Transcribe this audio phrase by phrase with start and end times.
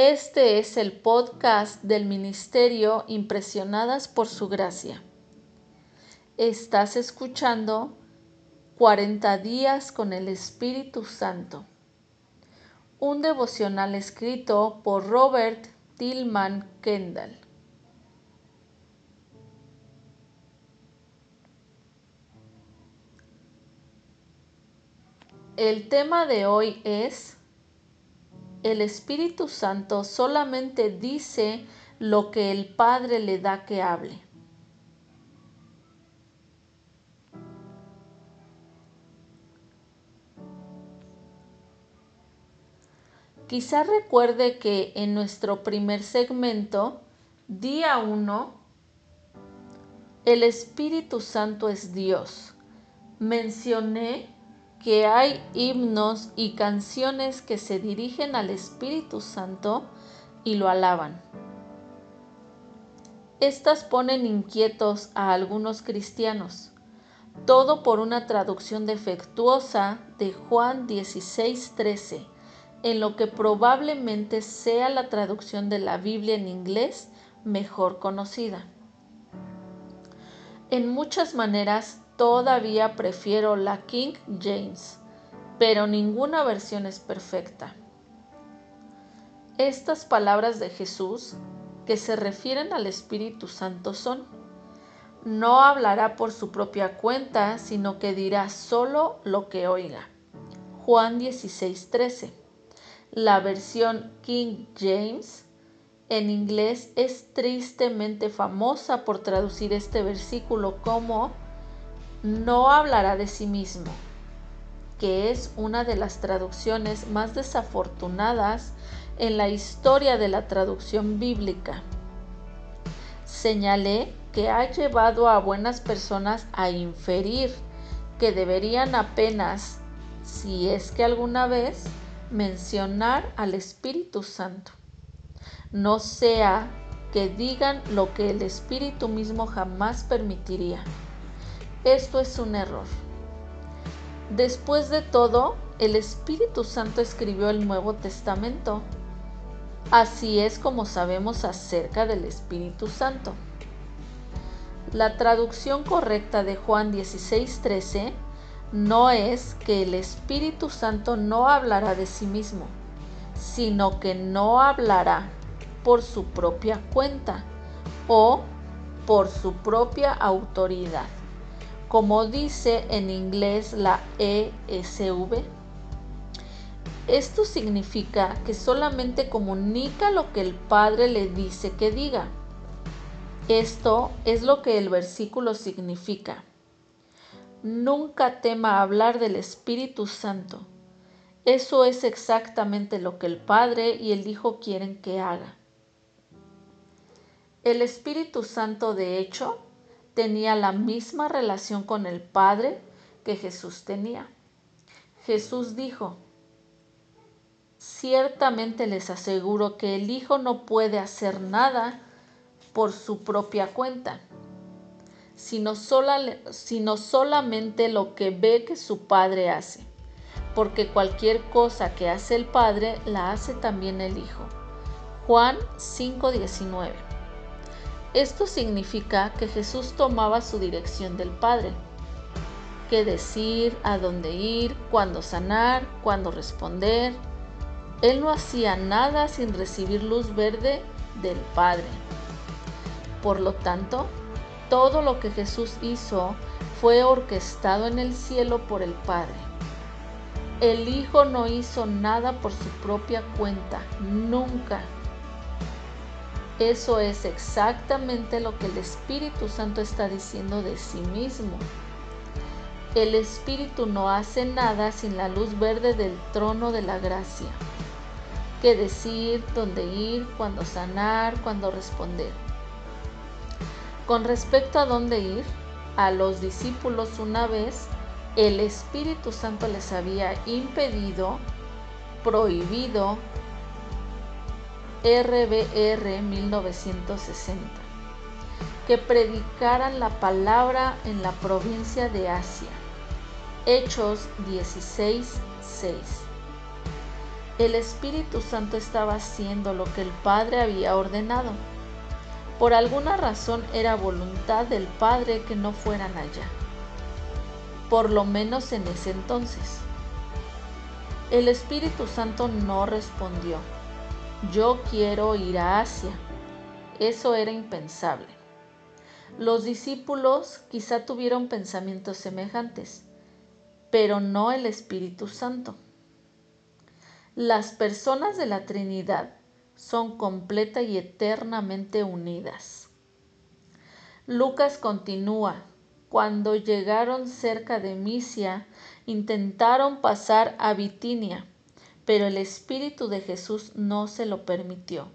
[0.00, 5.02] Este es el podcast del Ministerio Impresionadas por Su Gracia.
[6.36, 7.98] Estás escuchando
[8.76, 11.66] 40 días con el Espíritu Santo.
[13.00, 15.66] Un devocional escrito por Robert
[15.96, 17.36] Tillman Kendall.
[25.56, 27.37] El tema de hoy es
[28.62, 31.64] el Espíritu Santo solamente dice
[31.98, 34.20] lo que el Padre le da que hable.
[43.46, 47.00] Quizá recuerde que en nuestro primer segmento,
[47.46, 48.52] día 1,
[50.26, 52.52] el Espíritu Santo es Dios.
[53.18, 54.28] Mencioné
[54.82, 59.84] que hay himnos y canciones que se dirigen al Espíritu Santo
[60.44, 61.20] y lo alaban.
[63.40, 66.72] Estas ponen inquietos a algunos cristianos,
[67.46, 72.26] todo por una traducción defectuosa de Juan 16:13,
[72.82, 77.10] en lo que probablemente sea la traducción de la Biblia en inglés
[77.44, 78.66] mejor conocida.
[80.70, 84.98] En muchas maneras, Todavía prefiero la King James,
[85.60, 87.76] pero ninguna versión es perfecta.
[89.56, 91.36] Estas palabras de Jesús
[91.86, 94.26] que se refieren al Espíritu Santo son,
[95.24, 100.08] no hablará por su propia cuenta, sino que dirá solo lo que oiga.
[100.86, 102.32] Juan 16:13.
[103.12, 105.44] La versión King James
[106.08, 111.30] en inglés es tristemente famosa por traducir este versículo como
[112.22, 113.92] no hablará de sí mismo,
[114.98, 118.72] que es una de las traducciones más desafortunadas
[119.18, 121.82] en la historia de la traducción bíblica.
[123.24, 127.54] Señalé que ha llevado a buenas personas a inferir
[128.18, 129.78] que deberían apenas,
[130.24, 131.84] si es que alguna vez,
[132.30, 134.72] mencionar al Espíritu Santo.
[135.72, 136.68] No sea
[137.12, 140.82] que digan lo que el Espíritu mismo jamás permitiría.
[141.84, 142.86] Esto es un error.
[144.30, 148.82] Después de todo, el Espíritu Santo escribió el Nuevo Testamento.
[149.92, 153.32] Así es como sabemos acerca del Espíritu Santo.
[154.92, 158.12] La traducción correcta de Juan 16:13
[158.72, 162.66] no es que el Espíritu Santo no hablará de sí mismo,
[163.34, 165.30] sino que no hablará
[165.84, 167.44] por su propia cuenta
[168.08, 168.40] o
[169.06, 171.06] por su propia autoridad
[171.88, 175.42] como dice en inglés la ESV.
[177.06, 182.28] Esto significa que solamente comunica lo que el Padre le dice que diga.
[183.48, 186.44] Esto es lo que el versículo significa.
[187.62, 190.66] Nunca tema hablar del Espíritu Santo.
[191.46, 195.56] Eso es exactamente lo que el Padre y el Hijo quieren que haga.
[197.64, 199.58] El Espíritu Santo, de hecho,
[200.18, 202.80] tenía la misma relación con el Padre
[203.24, 204.28] que Jesús tenía.
[205.24, 206.16] Jesús dijo,
[207.78, 212.00] ciertamente les aseguro que el Hijo no puede hacer nada
[212.72, 214.18] por su propia cuenta,
[215.36, 219.86] sino, sino solamente lo que ve que su Padre hace,
[220.56, 224.48] porque cualquier cosa que hace el Padre la hace también el Hijo.
[225.28, 227.07] Juan 5:19
[228.14, 231.72] esto significa que Jesús tomaba su dirección del Padre.
[232.88, 237.14] Qué decir, a dónde ir, cuándo sanar, cuándo responder.
[238.00, 240.82] Él no hacía nada sin recibir luz verde
[241.20, 241.84] del Padre.
[243.22, 244.06] Por lo tanto,
[244.70, 246.34] todo lo que Jesús hizo
[246.80, 249.34] fue orquestado en el cielo por el Padre.
[250.60, 254.80] El Hijo no hizo nada por su propia cuenta, nunca.
[256.58, 261.56] Eso es exactamente lo que el Espíritu Santo está diciendo de sí mismo.
[262.96, 267.46] El Espíritu no hace nada sin la luz verde del trono de la gracia.
[268.60, 272.32] ¿Qué decir, dónde ir, cuándo sanar, cuándo responder?
[274.06, 275.44] Con respecto a dónde ir,
[275.96, 277.86] a los discípulos una vez
[278.34, 281.38] el Espíritu Santo les había impedido,
[282.24, 283.16] prohibido,
[285.04, 287.56] RBR 1960,
[288.88, 292.66] que predicaran la palabra en la provincia de Asia.
[293.64, 295.38] Hechos 16:6.
[297.58, 301.52] El Espíritu Santo estaba haciendo lo que el Padre había ordenado.
[302.58, 306.48] Por alguna razón era voluntad del Padre que no fueran allá,
[307.88, 309.78] por lo menos en ese entonces.
[311.30, 313.58] El Espíritu Santo no respondió,
[314.52, 316.12] yo quiero ir a Asia.
[317.00, 318.28] Eso era impensable.
[319.36, 323.04] Los discípulos quizá tuvieron pensamientos semejantes,
[323.90, 325.74] pero no el Espíritu Santo.
[327.34, 329.34] Las personas de la Trinidad
[329.74, 332.88] son completa y eternamente unidas.
[334.26, 335.64] Lucas continúa,
[336.08, 338.66] cuando llegaron cerca de Misia,
[339.04, 341.46] intentaron pasar a Bitinia,
[342.08, 345.08] pero el Espíritu de Jesús no se lo permitió.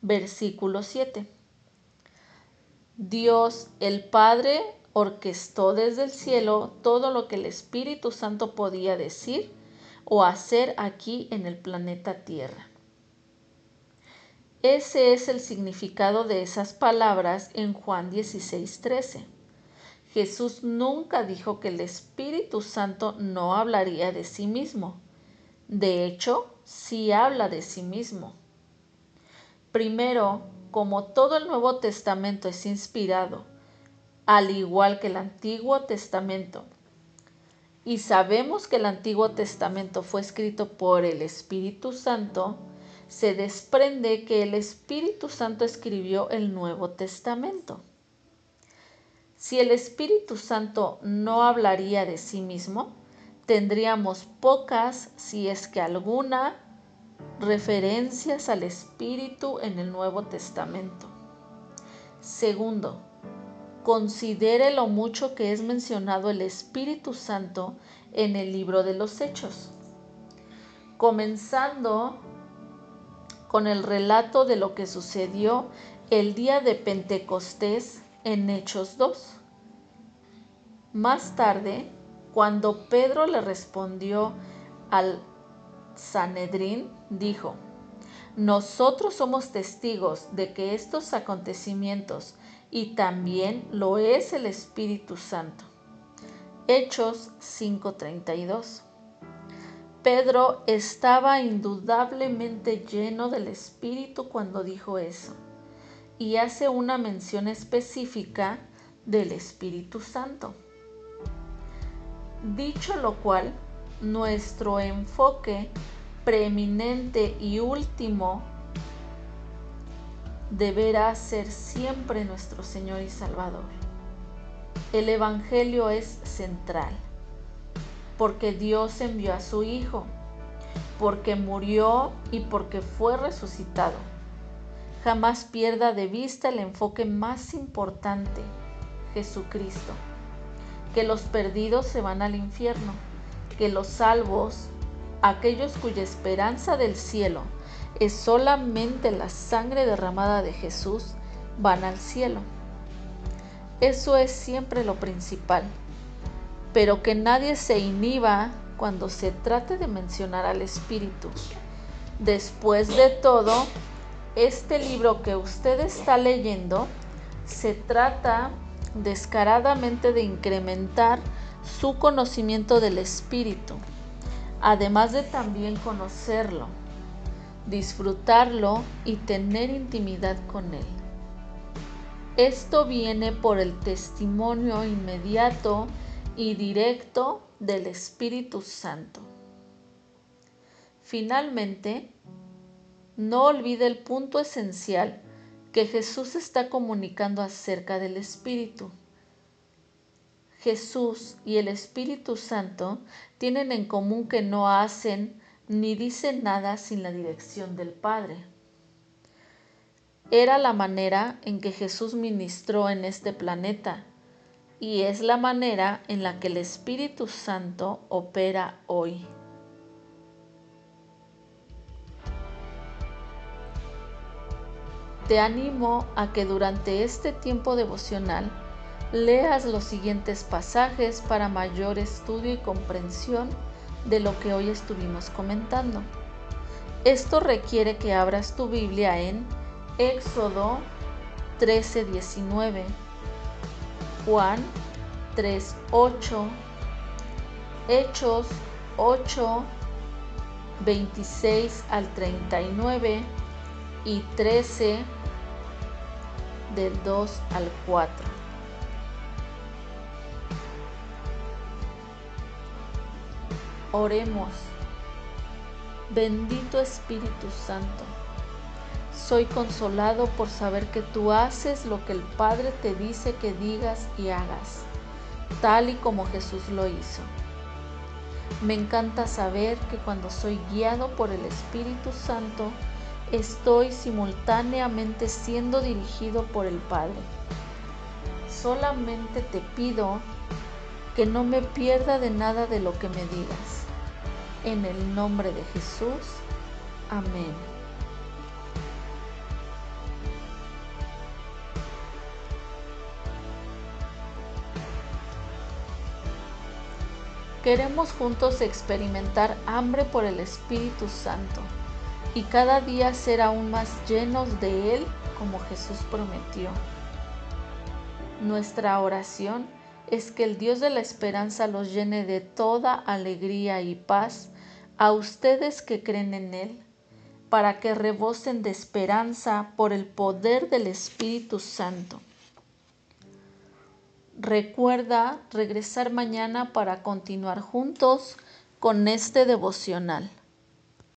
[0.00, 1.24] Versículo 7.
[2.96, 4.60] Dios el Padre
[4.92, 9.52] orquestó desde el cielo todo lo que el Espíritu Santo podía decir
[10.04, 12.66] o hacer aquí en el planeta Tierra.
[14.62, 19.26] Ese es el significado de esas palabras en Juan 16:13.
[20.12, 25.01] Jesús nunca dijo que el Espíritu Santo no hablaría de sí mismo.
[25.68, 28.34] De hecho, sí habla de sí mismo.
[29.72, 33.44] Primero, como todo el Nuevo Testamento es inspirado,
[34.26, 36.64] al igual que el Antiguo Testamento,
[37.84, 42.56] y sabemos que el Antiguo Testamento fue escrito por el Espíritu Santo,
[43.08, 47.80] se desprende que el Espíritu Santo escribió el Nuevo Testamento.
[49.36, 52.94] Si el Espíritu Santo no hablaría de sí mismo,
[53.52, 56.56] tendríamos pocas, si es que alguna,
[57.38, 61.06] referencias al Espíritu en el Nuevo Testamento.
[62.22, 63.02] Segundo,
[63.82, 67.74] considere lo mucho que es mencionado el Espíritu Santo
[68.14, 69.68] en el libro de los Hechos,
[70.96, 72.16] comenzando
[73.48, 75.66] con el relato de lo que sucedió
[76.08, 79.36] el día de Pentecostés en Hechos 2.
[80.94, 81.92] Más tarde,
[82.32, 84.32] cuando Pedro le respondió
[84.90, 85.22] al
[85.94, 87.54] Sanedrín, dijo,
[88.36, 92.34] nosotros somos testigos de que estos acontecimientos
[92.70, 95.64] y también lo es el Espíritu Santo.
[96.66, 98.82] Hechos 5:32
[100.02, 105.34] Pedro estaba indudablemente lleno del Espíritu cuando dijo eso
[106.18, 108.58] y hace una mención específica
[109.04, 110.54] del Espíritu Santo.
[112.42, 113.52] Dicho lo cual,
[114.00, 115.70] nuestro enfoque
[116.24, 118.42] preeminente y último
[120.50, 123.64] deberá ser siempre nuestro Señor y Salvador.
[124.92, 126.92] El Evangelio es central
[128.18, 130.04] porque Dios envió a su Hijo,
[130.98, 133.96] porque murió y porque fue resucitado.
[135.04, 138.42] Jamás pierda de vista el enfoque más importante,
[139.14, 139.92] Jesucristo.
[140.94, 142.92] Que los perdidos se van al infierno,
[143.58, 144.66] que los salvos,
[145.22, 147.42] aquellos cuya esperanza del cielo
[148.00, 151.12] es solamente la sangre derramada de Jesús,
[151.58, 152.40] van al cielo.
[153.80, 155.64] Eso es siempre lo principal
[156.72, 161.28] pero que nadie se inhiba cuando se trate de mencionar al Espíritu.
[162.18, 163.66] Después de todo,
[164.36, 166.86] este libro que usted está leyendo
[167.46, 168.50] se trata
[168.94, 171.20] descaradamente de incrementar
[171.62, 173.74] su conocimiento del Espíritu,
[174.60, 176.68] además de también conocerlo,
[177.66, 180.86] disfrutarlo y tener intimidad con él.
[182.36, 185.86] Esto viene por el testimonio inmediato
[186.36, 189.20] y directo del Espíritu Santo.
[191.02, 192.10] Finalmente,
[193.16, 195.20] no olvide el punto esencial
[195.72, 198.90] que Jesús está comunicando acerca del Espíritu.
[200.58, 203.00] Jesús y el Espíritu Santo
[203.38, 208.36] tienen en común que no hacen ni dicen nada sin la dirección del Padre.
[210.30, 214.04] Era la manera en que Jesús ministró en este planeta
[214.78, 219.26] y es la manera en la que el Espíritu Santo opera hoy.
[225.32, 228.50] Te animo a que durante este tiempo devocional
[229.12, 233.48] leas los siguientes pasajes para mayor estudio y comprensión
[234.04, 236.02] de lo que hoy estuvimos comentando.
[237.06, 239.46] Esto requiere que abras tu Biblia en
[239.96, 240.80] Éxodo
[241.60, 242.84] 13:19
[244.26, 244.62] Juan
[245.34, 246.46] 3.8,
[247.88, 248.48] Hechos
[248.98, 249.64] 8,
[250.84, 253.22] 26 al 39
[254.04, 255.21] y 13
[256.74, 258.10] del 2 al 4.
[263.92, 264.48] Oremos.
[266.10, 268.04] Bendito Espíritu Santo,
[269.16, 274.08] soy consolado por saber que tú haces lo que el Padre te dice que digas
[274.18, 274.82] y hagas,
[275.62, 277.22] tal y como Jesús lo hizo.
[278.60, 282.70] Me encanta saber que cuando soy guiado por el Espíritu Santo,
[283.32, 287.16] estoy simultáneamente siendo dirigido por el Padre.
[288.48, 290.20] Solamente te pido
[291.16, 293.86] que no me pierda de nada de lo que me digas.
[294.64, 296.36] En el nombre de Jesús.
[297.10, 297.54] Amén.
[307.64, 311.60] Queremos juntos experimentar hambre por el Espíritu Santo
[312.34, 315.06] y cada día ser aún más llenos de Él
[315.38, 316.70] como Jesús prometió.
[318.40, 319.66] Nuestra oración
[320.10, 324.50] es que el Dios de la esperanza los llene de toda alegría y paz
[324.98, 326.82] a ustedes que creen en Él,
[327.48, 332.20] para que rebosen de esperanza por el poder del Espíritu Santo.
[334.38, 338.36] Recuerda regresar mañana para continuar juntos
[338.80, 340.30] con este devocional.